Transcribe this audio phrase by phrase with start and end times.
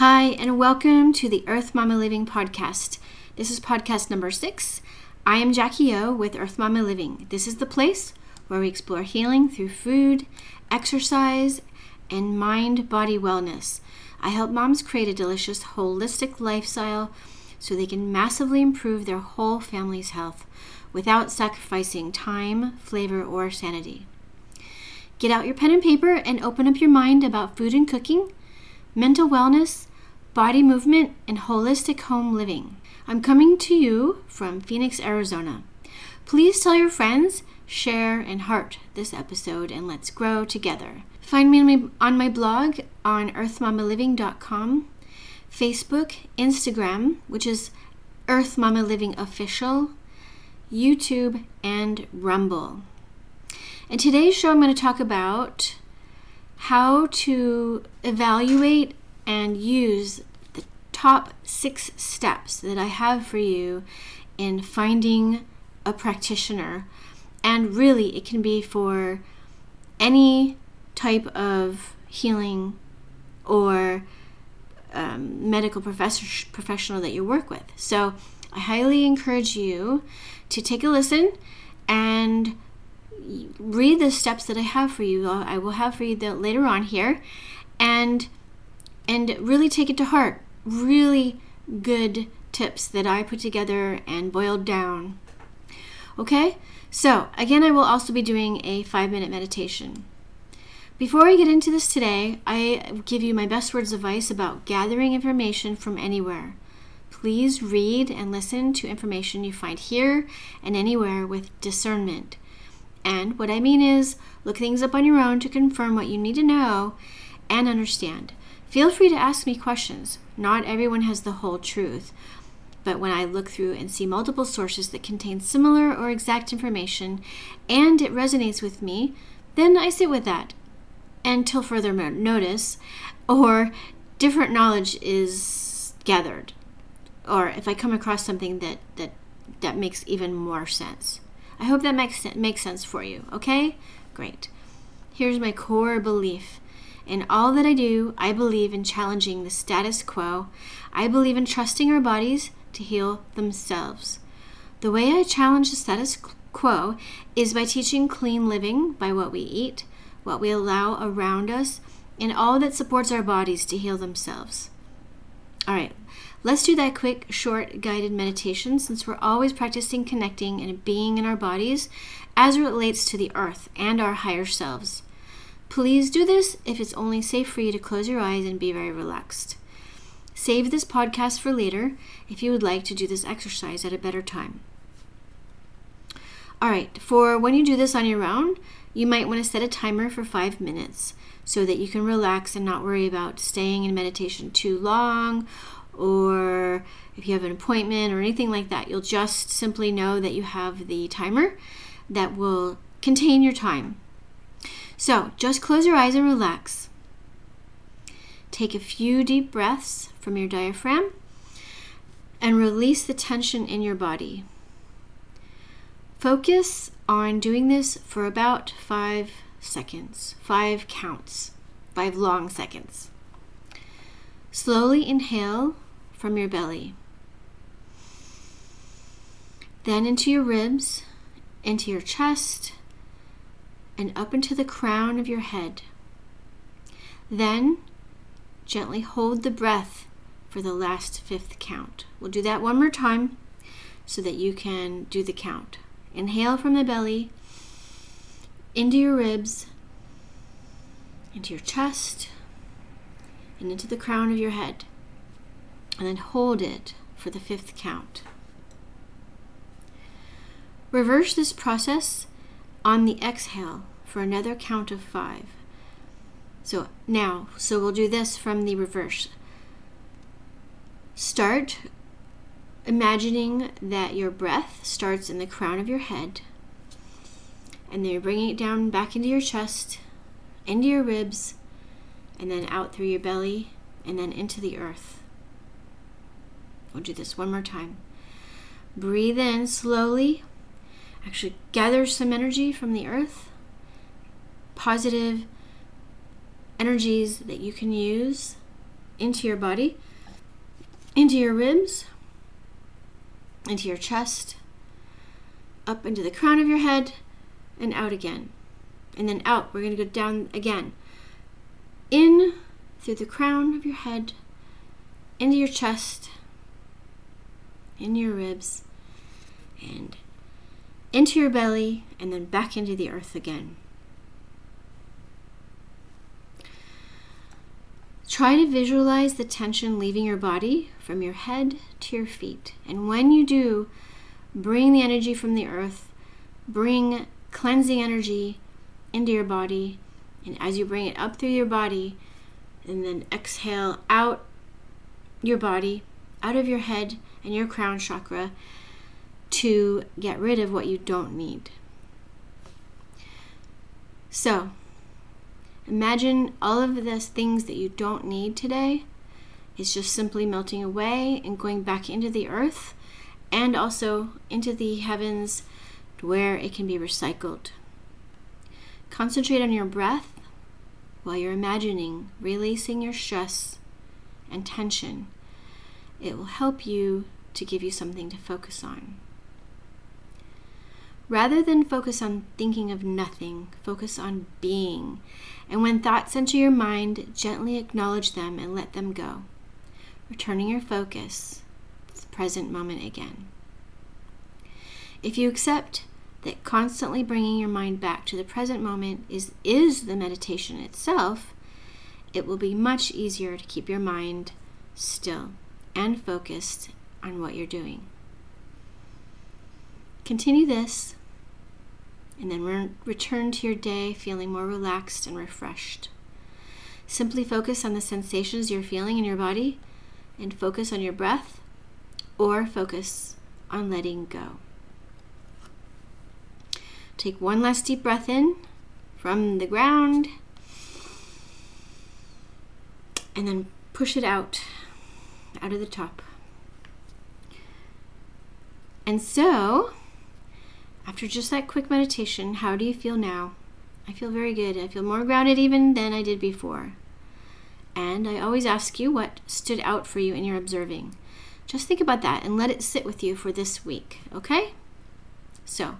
[0.00, 2.98] Hi, and welcome to the Earth Mama Living podcast.
[3.36, 4.80] This is podcast number six.
[5.26, 7.26] I am Jackie O with Earth Mama Living.
[7.28, 8.14] This is the place
[8.48, 10.24] where we explore healing through food,
[10.70, 11.60] exercise,
[12.10, 13.80] and mind body wellness.
[14.22, 17.10] I help moms create a delicious, holistic lifestyle
[17.58, 20.46] so they can massively improve their whole family's health
[20.94, 24.06] without sacrificing time, flavor, or sanity.
[25.18, 28.32] Get out your pen and paper and open up your mind about food and cooking,
[28.94, 29.88] mental wellness,
[30.34, 32.76] body movement, and holistic home living.
[33.06, 35.62] I'm coming to you from Phoenix, Arizona.
[36.26, 41.02] Please tell your friends, share, and heart this episode, and let's grow together.
[41.20, 44.88] Find me on my, on my blog on earthmamaliving.com,
[45.50, 47.70] Facebook, Instagram, which is
[48.28, 49.90] Earth Mama Living Official,
[50.72, 52.82] YouTube, and Rumble.
[53.88, 55.74] In today's show, I'm going to talk about
[56.56, 58.94] how to evaluate
[59.30, 60.22] and use
[60.54, 63.84] the top six steps that I have for you
[64.36, 65.46] in finding
[65.86, 66.88] a practitioner.
[67.44, 69.20] And really, it can be for
[70.00, 70.56] any
[70.96, 72.76] type of healing
[73.44, 74.02] or
[74.92, 77.62] um, medical professor, professional that you work with.
[77.76, 78.14] So,
[78.52, 80.02] I highly encourage you
[80.48, 81.34] to take a listen
[81.86, 82.58] and
[83.60, 85.30] read the steps that I have for you.
[85.30, 87.22] I will have for you later on here,
[87.78, 88.26] and
[89.08, 90.42] and really take it to heart.
[90.64, 91.40] Really
[91.82, 95.18] good tips that I put together and boiled down.
[96.18, 96.58] Okay,
[96.90, 100.04] so again, I will also be doing a five minute meditation.
[100.98, 104.66] Before I get into this today, I give you my best words of advice about
[104.66, 106.56] gathering information from anywhere.
[107.10, 110.26] Please read and listen to information you find here
[110.62, 112.36] and anywhere with discernment.
[113.02, 116.18] And what I mean is, look things up on your own to confirm what you
[116.18, 116.94] need to know
[117.48, 118.34] and understand.
[118.70, 120.18] Feel free to ask me questions.
[120.36, 122.12] Not everyone has the whole truth.
[122.84, 127.20] But when I look through and see multiple sources that contain similar or exact information
[127.68, 129.12] and it resonates with me,
[129.56, 130.54] then I sit with that
[131.24, 132.78] until further notice
[133.28, 133.72] or
[134.18, 136.52] different knowledge is gathered.
[137.28, 139.10] Or if I come across something that, that,
[139.60, 141.20] that makes even more sense.
[141.58, 143.26] I hope that makes makes sense for you.
[143.32, 143.76] Okay?
[144.14, 144.48] Great.
[145.12, 146.59] Here's my core belief.
[147.10, 150.46] In all that I do, I believe in challenging the status quo.
[150.92, 154.20] I believe in trusting our bodies to heal themselves.
[154.80, 156.16] The way I challenge the status
[156.52, 156.96] quo
[157.34, 159.86] is by teaching clean living by what we eat,
[160.22, 161.80] what we allow around us,
[162.20, 164.70] and all that supports our bodies to heal themselves.
[165.66, 165.92] All right,
[166.44, 171.26] Let's do that quick, short, guided meditation since we're always practicing connecting and being in
[171.26, 171.90] our bodies
[172.36, 175.02] as it relates to the earth and our higher selves.
[175.70, 178.72] Please do this if it's only safe for you to close your eyes and be
[178.72, 179.56] very relaxed.
[180.34, 181.92] Save this podcast for later
[182.28, 184.58] if you would like to do this exercise at a better time.
[186.60, 188.56] All right, for when you do this on your own,
[188.92, 191.14] you might want to set a timer for five minutes
[191.44, 195.46] so that you can relax and not worry about staying in meditation too long
[195.96, 196.84] or
[197.16, 200.42] if you have an appointment or anything like that, you'll just simply know that you
[200.42, 201.56] have the timer
[202.08, 204.00] that will contain your time.
[205.00, 206.90] So just close your eyes and relax.
[208.50, 211.14] Take a few deep breaths from your diaphragm
[212.38, 214.44] and release the tension in your body.
[216.18, 221.52] Focus on doing this for about five seconds, five counts,
[221.94, 223.10] five long seconds.
[224.52, 225.76] Slowly inhale
[226.12, 226.92] from your belly.
[229.84, 231.04] Then into your ribs,
[231.64, 232.74] into your chest,
[234.00, 235.82] and up into the crown of your head.
[237.30, 237.76] Then
[238.64, 240.06] gently hold the breath
[240.48, 242.06] for the last fifth count.
[242.18, 243.36] We'll do that one more time
[244.06, 245.78] so that you can do the count.
[246.14, 247.30] Inhale from the belly,
[248.74, 249.66] into your ribs,
[251.34, 252.30] into your chest,
[253.60, 254.84] and into the crown of your head
[255.98, 258.22] and then hold it for the fifth count.
[260.90, 262.26] Reverse this process
[262.82, 265.44] on the exhale for another count of five.
[266.64, 269.28] So now, so we'll do this from the reverse.
[271.14, 271.78] Start
[272.84, 276.40] imagining that your breath starts in the crown of your head,
[277.92, 280.00] and then you're bringing it down back into your chest,
[280.66, 281.54] into your ribs,
[282.38, 283.70] and then out through your belly,
[284.04, 285.22] and then into the earth.
[286.92, 287.96] We'll do this one more time.
[288.96, 290.42] Breathe in slowly.
[291.24, 293.49] Actually, gather some energy from the earth,
[294.80, 295.44] positive
[296.78, 298.56] energies that you can use
[299.18, 299.98] into your body,
[301.14, 302.06] into your ribs,
[303.68, 304.56] into your chest,
[305.86, 307.12] up into the crown of your head,
[307.78, 308.48] and out again.
[309.18, 309.74] And then out.
[309.74, 310.94] We're going to go down again.
[312.10, 312.54] In
[313.00, 314.32] through the crown of your head,
[315.38, 316.30] into your chest,
[317.98, 318.82] in your ribs,
[319.82, 320.16] and
[321.12, 323.76] into your belly, and then back into the earth again.
[328.30, 332.74] Try to visualize the tension leaving your body from your head to your feet.
[332.88, 333.90] And when you do,
[334.54, 336.12] bring the energy from the earth,
[336.68, 338.60] bring cleansing energy
[339.12, 339.98] into your body.
[340.46, 342.16] And as you bring it up through your body,
[342.86, 344.44] and then exhale out
[345.42, 346.04] your body,
[346.40, 348.52] out of your head and your crown chakra
[349.50, 351.70] to get rid of what you don't need.
[354.30, 354.70] So,
[355.90, 359.02] Imagine all of the things that you don't need today
[359.76, 362.94] is just simply melting away and going back into the earth
[363.50, 365.64] and also into the heavens
[366.20, 367.72] where it can be recycled.
[369.10, 370.32] Concentrate on your breath
[371.24, 373.80] while you're imagining releasing your stress
[374.48, 375.26] and tension.
[376.20, 379.16] It will help you to give you something to focus on.
[381.30, 385.20] Rather than focus on thinking of nothing, focus on being.
[385.70, 389.44] And when thoughts enter your mind, gently acknowledge them and let them go,
[390.28, 391.62] returning your focus
[392.16, 393.46] to the present moment again.
[395.22, 396.02] If you accept
[396.42, 401.54] that constantly bringing your mind back to the present moment is, is the meditation itself,
[402.32, 404.50] it will be much easier to keep your mind
[404.96, 405.50] still
[405.94, 406.88] and focused
[407.22, 408.04] on what you're doing.
[410.24, 411.14] Continue this
[412.40, 416.08] and then re- return to your day feeling more relaxed and refreshed.
[417.06, 419.78] Simply focus on the sensations you're feeling in your body
[420.38, 421.60] and focus on your breath
[422.38, 423.36] or focus
[423.70, 424.58] on letting go.
[427.16, 428.56] Take one last deep breath in
[429.16, 430.28] from the ground
[433.36, 434.62] and then push it out
[435.60, 436.22] out of the top.
[439.04, 439.90] And so,
[441.06, 443.52] after just that quick meditation, how do you feel now?
[444.06, 444.76] I feel very good.
[444.76, 446.94] I feel more grounded even than I did before.
[447.94, 451.16] And I always ask you what stood out for you in your observing.
[451.66, 454.72] Just think about that and let it sit with you for this week, okay?
[455.64, 455.98] So,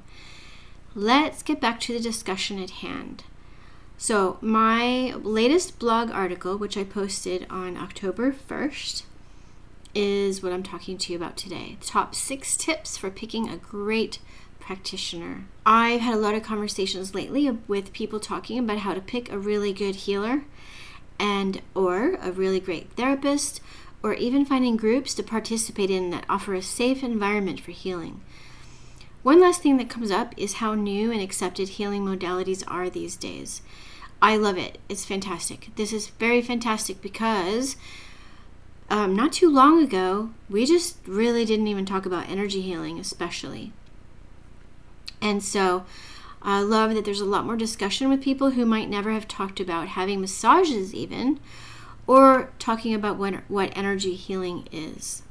[0.94, 3.24] let's get back to the discussion at hand.
[3.96, 9.02] So, my latest blog article, which I posted on October 1st,
[9.94, 11.76] is what I'm talking to you about today.
[11.80, 14.18] Top six tips for picking a great
[14.60, 15.44] practitioner.
[15.66, 19.38] I've had a lot of conversations lately with people talking about how to pick a
[19.38, 20.44] really good healer
[21.18, 23.60] and or a really great therapist
[24.02, 28.20] or even finding groups to participate in that offer a safe environment for healing.
[29.22, 33.16] One last thing that comes up is how new and accepted healing modalities are these
[33.16, 33.60] days.
[34.22, 34.78] I love it.
[34.88, 35.68] It's fantastic.
[35.76, 37.76] This is very fantastic because
[38.88, 43.72] um, not too long ago, we just really didn't even talk about energy healing, especially.
[45.20, 45.84] And so
[46.42, 49.60] I love that there's a lot more discussion with people who might never have talked
[49.60, 51.38] about having massages, even,
[52.06, 55.22] or talking about what, what energy healing is.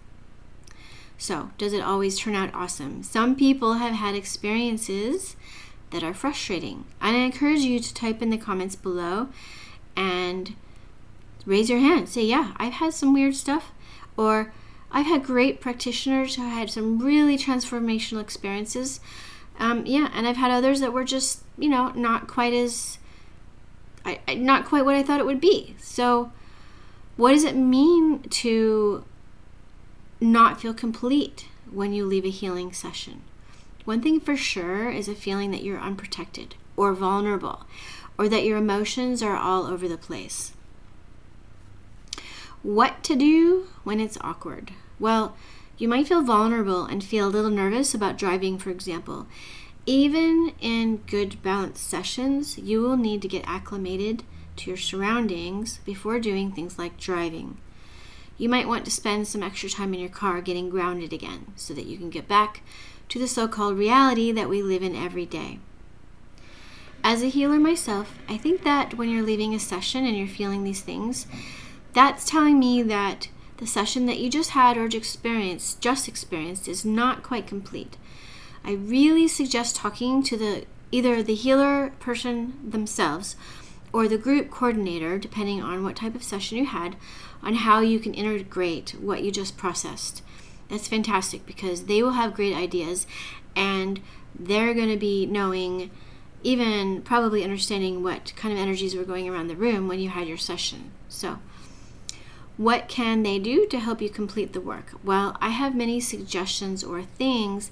[1.17, 3.03] So, does it always turn out awesome?
[3.03, 5.36] Some people have had experiences
[5.89, 6.86] that are frustrating.
[7.01, 9.27] And I encourage you to type in the comments below
[9.98, 10.55] and
[11.46, 12.08] raise your hand.
[12.08, 13.74] Say, yeah, I've had some weird stuff.
[14.15, 14.53] Or
[14.91, 19.00] I've had great practitioners who had some really transformational experiences
[19.60, 22.98] um, yeah, and I've had others that were just, you know, not quite as,
[24.06, 25.75] I, not quite what I thought it would be.
[25.80, 26.32] So,
[27.18, 29.04] what does it mean to
[30.22, 33.22] not feel complete when you leave a healing session?
[33.84, 37.66] One thing for sure is a feeling that you're unprotected or vulnerable
[38.18, 40.54] or that your emotions are all over the place.
[42.63, 44.72] What to do when it's awkward?
[45.00, 45.36] Well,
[45.79, 49.25] you might feel vulnerable and feel a little nervous about driving, for example.
[49.86, 54.24] Even in good balanced sessions, you will need to get acclimated
[54.57, 57.57] to your surroundings before doing things like driving.
[58.38, 61.74] You might want to spend some extra time in your car getting grounded again so
[61.74, 62.62] that you can get back
[63.07, 65.59] to the so called reality that we live in every day.
[67.03, 70.65] As a healer myself, I think that when you're leaving a session and you're feeling
[70.65, 71.25] these things,
[71.93, 73.29] that's telling me that
[73.60, 77.98] the session that you just had or experienced, just experienced, is not quite complete.
[78.63, 83.36] I really suggest talking to the either the healer person themselves
[83.94, 86.96] or the group coordinator, depending on what type of session you had,
[87.44, 90.24] on how you can integrate what you just processed.
[90.70, 93.08] That's fantastic because they will have great ideas
[93.56, 94.00] and
[94.38, 95.92] they're going to be knowing,
[96.44, 100.28] even probably understanding what kind of energies were going around the room when you had
[100.28, 100.92] your session.
[101.08, 101.39] So,
[102.60, 104.92] what can they do to help you complete the work?
[105.01, 107.72] Well, I have many suggestions or things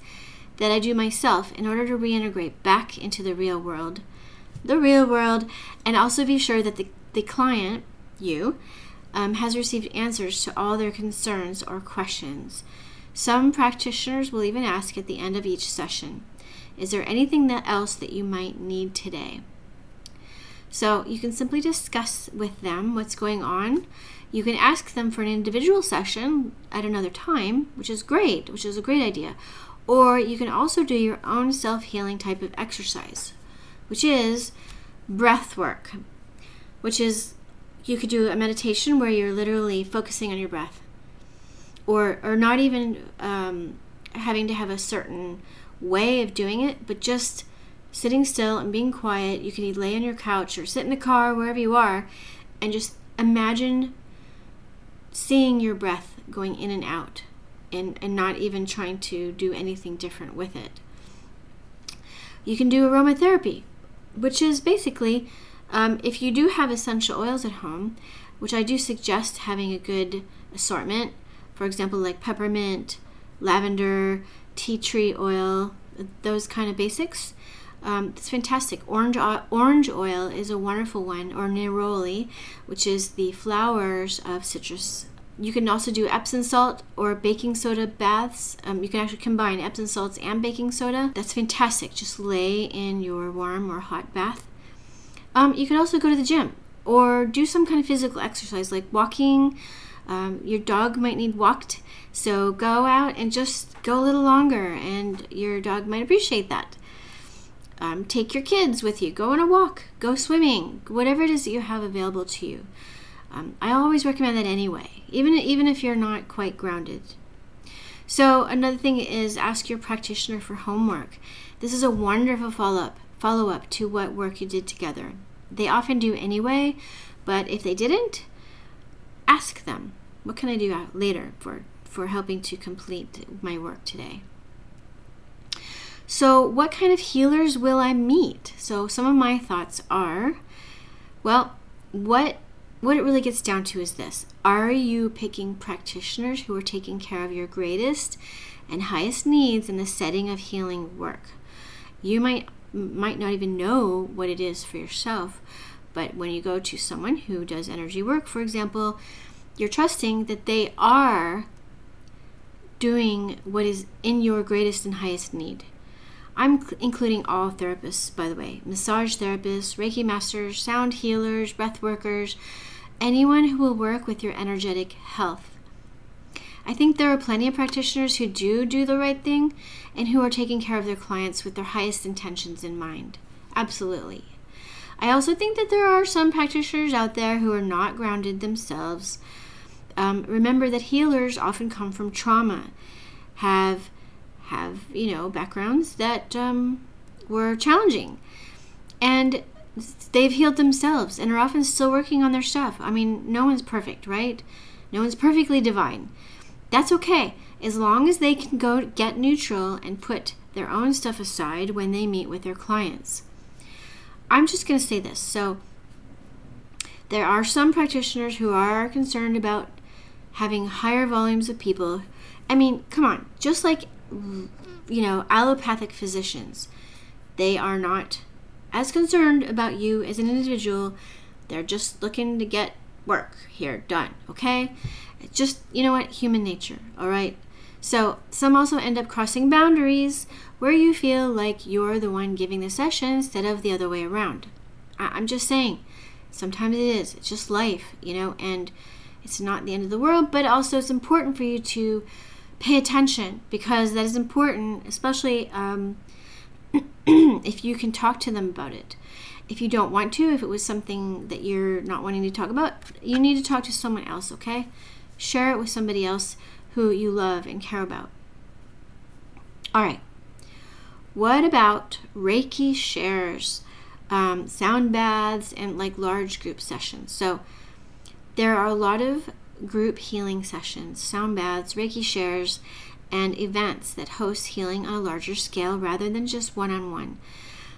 [0.60, 4.00] that I do myself in order to reintegrate back into the real world,
[4.64, 5.50] the real world,
[5.86, 7.84] and also be sure that the, the client,
[8.18, 8.58] you,
[9.14, 12.64] um, has received answers to all their concerns or questions.
[13.14, 16.24] Some practitioners will even ask at the end of each session,
[16.78, 19.42] Is there anything else that you might need today?
[20.70, 23.86] So you can simply discuss with them what's going on.
[24.32, 28.66] You can ask them for an individual session at another time, which is great, which
[28.66, 29.36] is a great idea.
[29.88, 33.32] Or you can also do your own self healing type of exercise,
[33.88, 34.52] which is
[35.08, 35.92] breath work,
[36.82, 37.36] which is
[37.86, 40.82] you could do a meditation where you're literally focusing on your breath,
[41.86, 43.80] or or not even um,
[44.14, 45.42] having to have a certain
[45.80, 47.46] way of doing it, but just
[47.98, 49.42] sitting still and being quiet.
[49.42, 52.08] You can either lay on your couch or sit in the car, wherever you are,
[52.62, 53.96] and just imagine
[55.12, 57.24] seeing your breath going in and out
[57.72, 60.80] and, and not even trying to do anything different with it.
[62.46, 63.64] You can do aromatherapy,
[64.16, 65.28] which is basically
[65.72, 67.98] um, if you do have essential oils at home,
[68.38, 70.24] which I do suggest having a good
[70.54, 71.14] assortment,
[71.56, 73.00] for example, like peppermint,
[73.42, 74.24] lavender,
[74.56, 75.74] tea tree oil,
[76.22, 77.34] those kind of basics.
[77.88, 78.82] Um, it's fantastic.
[78.88, 82.30] Orange orange oil is a wonderful one, or neroli,
[82.68, 85.08] which is the flowers of citrus
[85.40, 88.58] you can also do Epsom salt or baking soda baths.
[88.64, 91.12] Um, you can actually combine Epsom salts and baking soda.
[91.14, 91.94] That's fantastic.
[91.94, 94.46] Just lay in your warm or hot bath.
[95.36, 98.72] Um, you can also go to the gym or do some kind of physical exercise
[98.72, 99.60] like walking.
[100.08, 101.82] Um, your dog might need walked,
[102.14, 106.78] so go out and just go a little longer, and your dog might appreciate that.
[107.80, 109.12] Um, take your kids with you.
[109.12, 109.84] Go on a walk.
[110.00, 110.82] Go swimming.
[110.88, 112.66] Whatever it is that you have available to you.
[113.32, 117.02] Um, I always recommend that anyway, even even if you're not quite grounded.
[118.06, 121.20] So another thing is ask your practitioner for homework.
[121.60, 125.14] This is a wonderful follow up follow up to what work you did together.
[125.52, 126.76] They often do anyway,
[127.26, 128.26] but if they didn't,
[129.28, 129.94] ask them,
[130.24, 134.22] what can I do later for for helping to complete my work today?
[136.10, 138.54] So, what kind of healers will I meet?
[138.58, 140.38] So, some of my thoughts are
[141.22, 141.58] well,
[141.92, 142.38] what
[142.80, 147.00] what it really gets down to is this Are you picking practitioners who are taking
[147.00, 148.18] care of your greatest
[148.70, 151.32] and highest needs in the setting of healing work?
[152.02, 155.42] You might might not even know what it is for yourself,
[155.94, 158.98] but when you go to someone who does energy work, for example,
[159.58, 161.48] you're trusting that they are
[162.80, 165.66] doing what is in your greatest and highest need.
[166.38, 172.38] I'm including all therapists, by the way massage therapists, Reiki masters, sound healers, breath workers,
[173.02, 175.58] anyone who will work with your energetic health.
[176.66, 179.54] I think there are plenty of practitioners who do do the right thing
[179.96, 183.18] and who are taking care of their clients with their highest intentions in mind.
[183.56, 184.24] Absolutely.
[185.00, 189.18] I also think that there are some practitioners out there who are not grounded themselves.
[189.96, 192.66] Um, remember that healers often come from trauma,
[193.36, 193.90] have
[194.48, 196.86] have you know backgrounds that um,
[197.30, 198.18] were challenging,
[199.02, 199.44] and
[200.12, 202.78] they've healed themselves and are often still working on their stuff.
[202.80, 204.42] I mean, no one's perfect, right?
[204.92, 206.10] No one's perfectly divine.
[206.70, 211.20] That's okay, as long as they can go get neutral and put their own stuff
[211.20, 213.24] aside when they meet with their clients.
[214.30, 215.20] I'm just going to say this.
[215.20, 215.58] So,
[217.10, 219.70] there are some practitioners who are concerned about
[220.34, 222.02] having higher volumes of people.
[222.50, 226.68] I mean, come on, just like, you know, allopathic physicians,
[227.36, 228.22] they are not
[228.74, 230.96] as concerned about you as an individual.
[231.48, 232.74] They're just looking to get
[233.06, 234.74] work here done, okay?
[235.20, 237.38] It's just, you know what, human nature, all right?
[237.80, 240.28] So, some also end up crossing boundaries
[240.60, 244.04] where you feel like you're the one giving the session instead of the other way
[244.04, 244.48] around.
[245.00, 245.80] I- I'm just saying,
[246.32, 247.14] sometimes it is.
[247.14, 248.72] It's just life, you know, and
[249.24, 252.04] it's not the end of the world, but also it's important for you to
[252.60, 255.98] pay attention because that is important, especially um,
[257.06, 258.96] if you can talk to them about it.
[259.50, 262.50] If you don't want to, if it was something that you're not wanting to talk
[262.50, 264.68] about, you need to talk to someone else, okay?
[265.16, 266.36] Share it with somebody else
[266.72, 268.10] who you love and care about.
[269.74, 270.02] All right.
[271.14, 273.62] What about Reiki shares?
[274.10, 277.12] um, sound baths, and like large group sessions.
[277.12, 277.40] So
[278.36, 279.30] there are a lot of
[279.66, 282.60] group healing sessions, sound baths, Reiki shares,
[283.12, 287.18] and events that host healing on a larger scale rather than just one on one.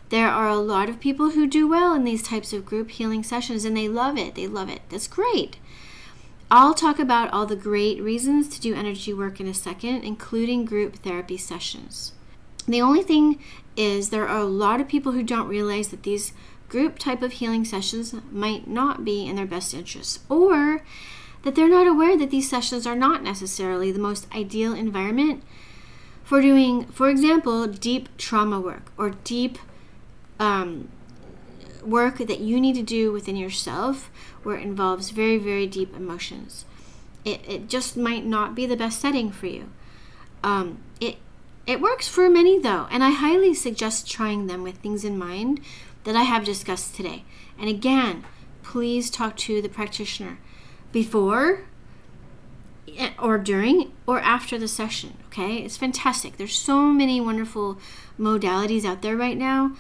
[0.10, 3.24] There are a lot of people who do well in these types of group healing
[3.24, 4.34] sessions and they love it.
[4.34, 4.82] They love it.
[4.90, 5.58] That's great.
[6.52, 10.66] I'll talk about all the great reasons to do energy work in a second, including
[10.66, 12.14] group therapy sessions.
[12.68, 13.40] The only thing
[13.76, 16.34] is, there are a lot of people who don't realize that these
[16.68, 20.84] group type of healing sessions might not be in their best interests, or
[21.44, 25.44] that they're not aware that these sessions are not necessarily the most ideal environment
[26.24, 29.58] for doing, for example, deep trauma work or deep
[30.40, 30.90] um,
[31.84, 34.12] work that you need to do within yourself
[34.44, 36.66] where it involves very, very deep emotions.
[37.26, 39.72] It, it just might not be the best setting for you.
[40.44, 41.18] Um, it,
[41.66, 45.62] it works for many though, and I highly suggest trying them with things in mind
[46.04, 47.24] that I have discussed today.
[47.58, 48.24] And again,
[48.64, 50.38] please talk to the practitioner
[50.92, 51.62] before
[53.22, 55.18] or during or after the session.
[55.28, 56.38] Okay, it's fantastic.
[56.38, 57.78] There's so many wonderful
[58.20, 59.74] modalities out there right now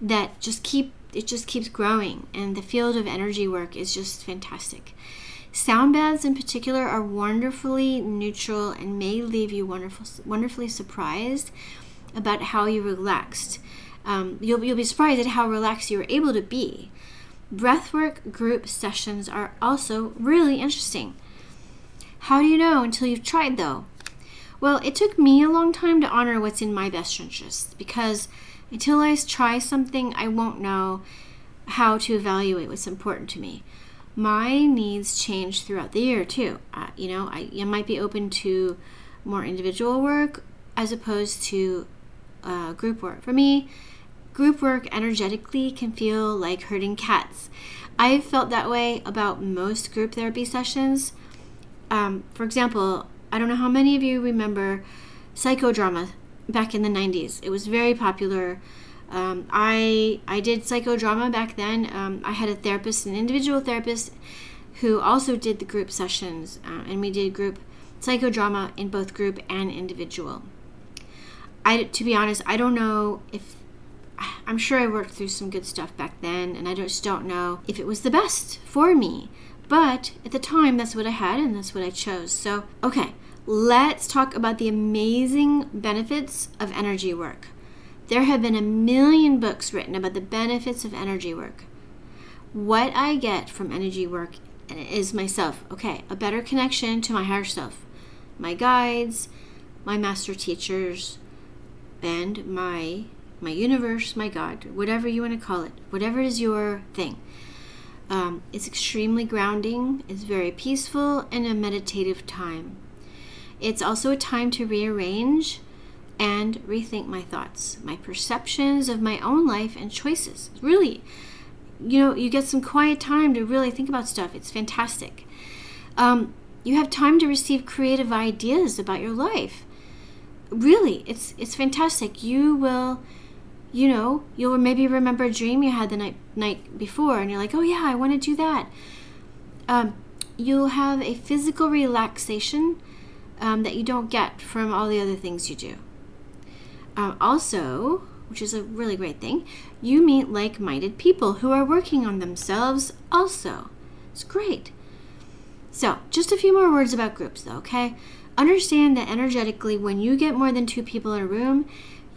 [0.00, 4.24] that just keep it just keeps growing and the field of energy work is just
[4.24, 4.94] fantastic.
[5.52, 11.50] Sound baths in particular are wonderfully neutral and may leave you wonderful, wonderfully surprised
[12.14, 13.58] about how you relaxed.
[14.04, 16.90] Um, you'll, you'll be surprised at how relaxed you were able to be.
[17.54, 21.14] Breathwork group sessions are also really interesting.
[22.20, 23.86] How do you know until you've tried, though?
[24.60, 28.28] Well, it took me a long time to honor what's in my best interest because
[28.70, 31.02] until I try something, I won't know
[31.68, 33.62] how to evaluate what's important to me.
[34.16, 36.58] My needs change throughout the year too.
[36.74, 38.76] Uh, you know, I, I might be open to
[39.24, 40.42] more individual work
[40.76, 41.86] as opposed to
[42.42, 43.22] uh, group work.
[43.22, 43.68] For me,
[44.38, 47.50] group work energetically can feel like herding cats.
[47.98, 51.12] I've felt that way about most group therapy sessions.
[51.90, 54.84] Um, for example, I don't know how many of you remember
[55.34, 56.10] psychodrama
[56.48, 57.40] back in the 90s.
[57.42, 58.60] It was very popular.
[59.10, 61.90] Um, I I did psychodrama back then.
[61.92, 64.12] Um, I had a therapist, an individual therapist,
[64.82, 67.58] who also did the group sessions, uh, and we did group
[68.00, 70.42] psychodrama in both group and individual.
[71.64, 73.57] I, to be honest, I don't know if
[74.46, 77.60] I'm sure I worked through some good stuff back then, and I just don't know
[77.66, 79.30] if it was the best for me.
[79.68, 82.32] But at the time, that's what I had, and that's what I chose.
[82.32, 83.14] So, okay,
[83.46, 87.48] let's talk about the amazing benefits of energy work.
[88.08, 91.64] There have been a million books written about the benefits of energy work.
[92.54, 94.36] What I get from energy work
[94.70, 97.84] is myself, okay, a better connection to my higher self,
[98.38, 99.28] my guides,
[99.84, 101.18] my master teachers,
[102.02, 103.04] and my
[103.40, 107.16] my universe, my God, whatever you want to call it, whatever is your thing.
[108.10, 112.76] Um, it's extremely grounding, it's very peaceful, and a meditative time.
[113.60, 115.60] It's also a time to rearrange
[116.18, 120.50] and rethink my thoughts, my perceptions of my own life and choices.
[120.60, 121.02] Really,
[121.80, 124.34] you know, you get some quiet time to really think about stuff.
[124.34, 125.26] It's fantastic.
[125.96, 129.64] Um, you have time to receive creative ideas about your life.
[130.50, 132.22] Really, it's it's fantastic.
[132.22, 133.00] You will,
[133.72, 137.40] you know, you'll maybe remember a dream you had the night night before, and you're
[137.40, 138.68] like, oh yeah, I want to do that.
[139.68, 139.94] Um,
[140.36, 142.80] you'll have a physical relaxation
[143.40, 145.76] um, that you don't get from all the other things you do.
[146.96, 149.46] Um, also, which is a really great thing,
[149.80, 153.70] you meet like minded people who are working on themselves also.
[154.12, 154.72] It's great.
[155.70, 157.94] So, just a few more words about groups though, okay?
[158.36, 161.68] Understand that energetically, when you get more than two people in a room,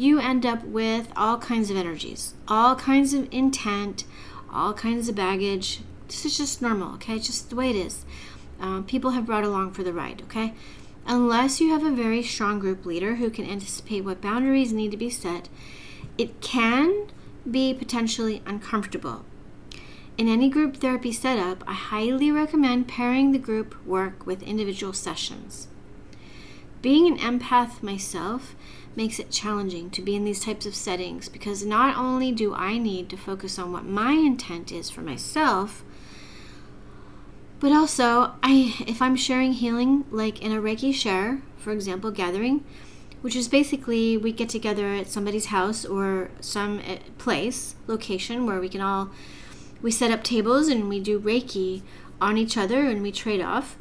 [0.01, 4.03] you end up with all kinds of energies, all kinds of intent,
[4.51, 5.81] all kinds of baggage.
[6.07, 7.17] This is just normal, okay?
[7.17, 8.03] It's just the way it is.
[8.59, 10.55] Um, people have brought along for the ride, okay?
[11.05, 14.97] Unless you have a very strong group leader who can anticipate what boundaries need to
[14.97, 15.49] be set,
[16.17, 17.07] it can
[17.49, 19.23] be potentially uncomfortable.
[20.17, 25.67] In any group therapy setup, I highly recommend pairing the group work with individual sessions.
[26.81, 28.55] Being an empath myself
[28.95, 32.77] makes it challenging to be in these types of settings because not only do I
[32.77, 35.83] need to focus on what my intent is for myself,
[37.61, 42.65] but also, I if I'm sharing healing, like in a Reiki share, for example, gathering,
[43.21, 48.59] which is basically we get together at somebody's house or some eh, place, location where
[48.59, 49.11] we can all
[49.83, 51.83] we set up tables and we do Reiki
[52.19, 53.77] on each other and we trade off.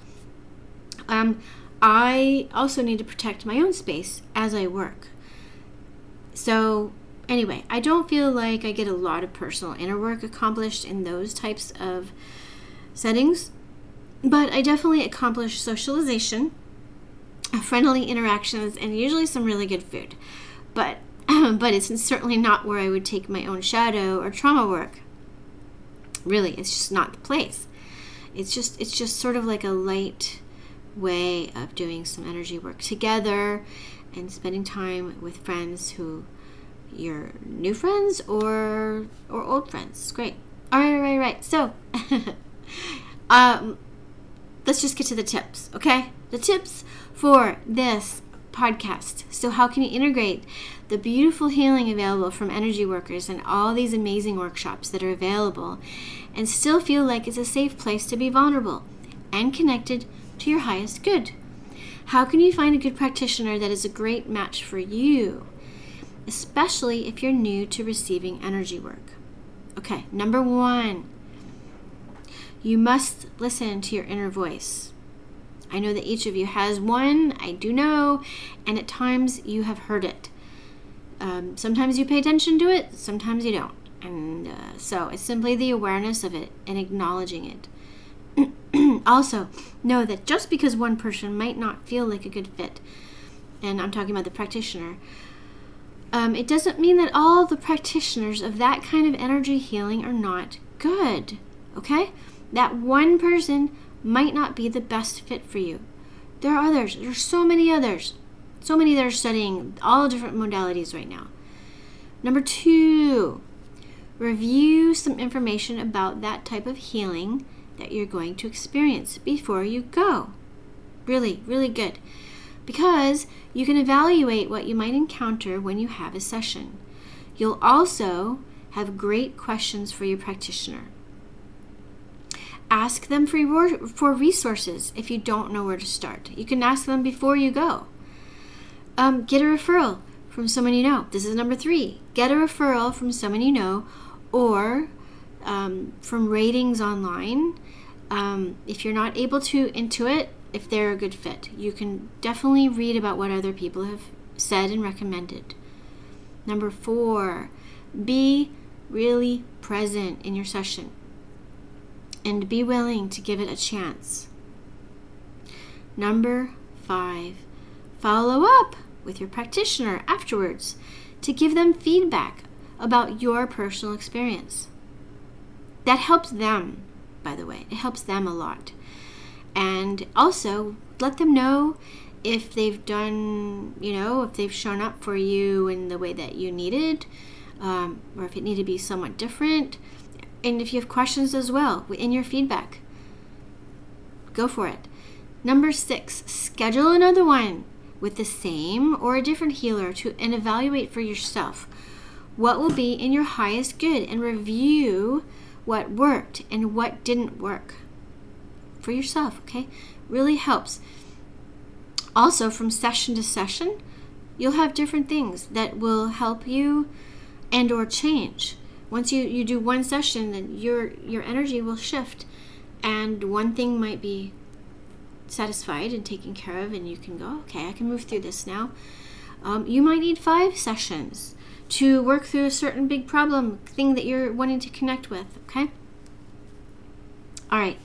[1.09, 1.41] Um,
[1.83, 5.09] I also need to protect my own space as I work.
[6.35, 6.93] So
[7.31, 11.05] Anyway, I don't feel like I get a lot of personal inner work accomplished in
[11.05, 12.11] those types of
[12.93, 13.53] settings,
[14.25, 16.51] but I definitely accomplish socialization,
[17.63, 20.17] friendly interactions, and usually some really good food.
[20.75, 20.97] But
[21.29, 24.99] but it's certainly not where I would take my own shadow or trauma work.
[26.25, 27.69] Really, it's just not the place.
[28.35, 30.41] It's just it's just sort of like a light
[30.97, 33.65] way of doing some energy work together
[34.15, 36.25] and spending time with friends who
[36.95, 40.11] your new friends or or old friends.
[40.13, 40.35] Great.
[40.73, 41.45] All right, all right, all right.
[41.45, 41.73] So,
[43.31, 43.79] um,
[44.67, 46.13] let's just get to the tips, okay?
[46.31, 48.23] The tips for this
[48.53, 49.25] podcast.
[49.31, 50.45] So, how can you integrate
[50.89, 55.79] the beautiful healing available from energy workers and all these amazing workshops that are available
[56.35, 58.85] and still feel like it's a safe place to be vulnerable
[59.33, 60.05] and connected
[60.41, 61.33] to your highest good?
[62.07, 65.47] How can you find a good practitioner that is a great match for you,
[66.27, 69.13] especially if you're new to receiving energy work?
[69.79, 71.09] Okay, number one,
[72.63, 74.93] you must listen to your inner voice.
[75.73, 78.23] I know that each of you has one, I do know,
[78.67, 80.31] and at times you have heard it.
[81.21, 83.75] Um, sometimes you pay attention to it, sometimes you don't.
[84.03, 87.69] And uh, so it's simply the awareness of it and acknowledging it.
[89.07, 89.49] also,
[89.83, 92.81] know that just because one person might not feel like a good fit,
[93.63, 94.97] and I'm talking about the practitioner,
[96.13, 100.13] um, it doesn't mean that all the practitioners of that kind of energy healing are
[100.13, 101.39] not good.
[101.77, 102.11] Okay?
[102.53, 105.81] That one person might not be the best fit for you.
[106.41, 106.97] There are others.
[106.97, 108.15] There are so many others.
[108.61, 111.29] So many that are studying all different modalities right now.
[112.23, 113.41] Number two,
[114.19, 117.47] review some information about that type of healing
[117.81, 120.31] that you're going to experience before you go.
[121.07, 121.99] Really, really good.
[122.65, 126.79] Because you can evaluate what you might encounter when you have a session.
[127.37, 128.39] You'll also
[128.73, 130.85] have great questions for your practitioner.
[132.71, 136.31] Ask them for, resources if you don't know where to start.
[136.37, 137.87] You can ask them before you go.
[138.97, 141.07] Um, get a referral from someone you know.
[141.11, 142.01] This is number three.
[142.15, 143.87] Get a referral from someone you know
[144.31, 144.89] or
[145.45, 147.59] um, from ratings online.
[148.11, 152.69] Um, if you're not able to intuit if they're a good fit, you can definitely
[152.69, 154.03] read about what other people have
[154.37, 155.55] said and recommended.
[156.47, 157.51] Number four,
[158.05, 158.51] be
[158.89, 160.91] really present in your session
[162.25, 164.29] and be willing to give it a chance.
[165.97, 166.51] Number
[166.83, 167.37] five,
[167.99, 170.77] follow up with your practitioner afterwards
[171.23, 172.45] to give them feedback
[172.79, 174.69] about your personal experience.
[175.85, 176.83] That helps them,
[177.23, 178.73] by the way, it helps them a lot.
[179.55, 181.77] And also, let them know
[182.23, 186.35] if they've done, you know, if they've shown up for you in the way that
[186.35, 187.07] you needed,
[187.61, 189.79] um, or if it needed to be somewhat different.
[190.45, 192.81] And if you have questions as well in your feedback,
[194.33, 194.89] go for it.
[195.43, 197.65] Number six, schedule another one
[198.01, 201.67] with the same or a different healer to and evaluate for yourself
[202.37, 205.25] what will be in your highest good and review
[205.71, 207.77] what worked and what didn't work
[208.81, 209.69] for yourself, okay?
[210.09, 210.81] Really helps.
[212.17, 213.81] Also, from session to session,
[214.37, 216.89] you'll have different things that will help you
[217.53, 218.57] and or change
[218.91, 222.27] once you, you do one session then your your energy will shift
[222.83, 224.33] and one thing might be
[225.29, 228.47] satisfied and taken care of and you can go okay i can move through this
[228.47, 228.71] now
[229.45, 231.37] um, you might need five sessions
[231.71, 235.71] to work through a certain big problem thing that you're wanting to connect with okay
[237.51, 237.79] all right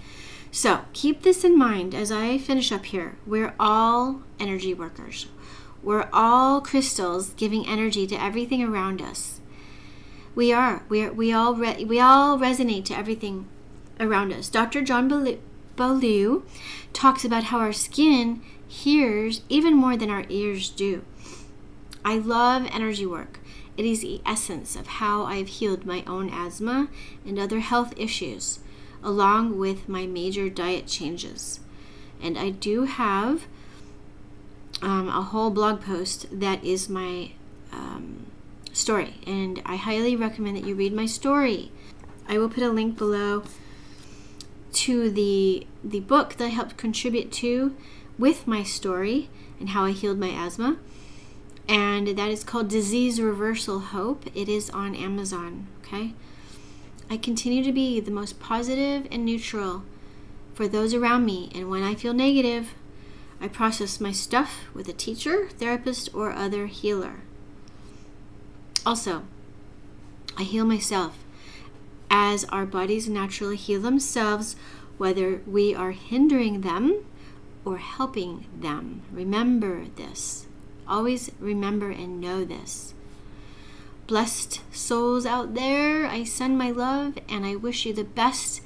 [0.51, 5.27] so keep this in mind as i finish up here we're all energy workers
[5.81, 9.39] we're all crystals giving energy to everything around us
[10.35, 10.83] we are.
[10.89, 11.13] We are.
[11.13, 11.55] We all.
[11.55, 13.47] Re- we all resonate to everything
[13.99, 14.49] around us.
[14.49, 14.81] Dr.
[14.81, 15.07] John
[15.77, 16.43] Beaulieu
[16.91, 21.03] talks about how our skin hears even more than our ears do.
[22.03, 23.39] I love energy work.
[23.77, 26.87] It is the essence of how I've healed my own asthma
[27.25, 28.59] and other health issues,
[29.03, 31.59] along with my major diet changes.
[32.21, 33.47] And I do have
[34.81, 37.31] um, a whole blog post that is my
[37.71, 38.27] um,
[38.71, 41.71] story, and I highly recommend that you read my story.
[42.27, 43.43] I will put a link below
[44.73, 47.75] to the the book that I helped contribute to
[48.17, 50.77] with my story and how I healed my asthma.
[51.67, 54.25] And that is called Disease Reversal Hope.
[54.35, 56.13] It is on Amazon, okay?
[57.09, 59.83] I continue to be the most positive and neutral
[60.53, 62.73] for those around me, and when I feel negative,
[63.41, 67.17] I process my stuff with a teacher, therapist, or other healer.
[68.85, 69.23] Also,
[70.37, 71.17] I heal myself
[72.09, 74.55] as our bodies naturally heal themselves,
[74.97, 77.03] whether we are hindering them
[77.65, 79.01] or helping them.
[79.11, 80.45] Remember this.
[80.87, 82.93] Always remember and know this.
[84.07, 88.61] Blessed souls out there, I send my love and I wish you the best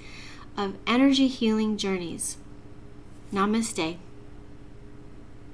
[0.57, 2.37] of energy healing journeys.
[3.31, 3.97] Namaste.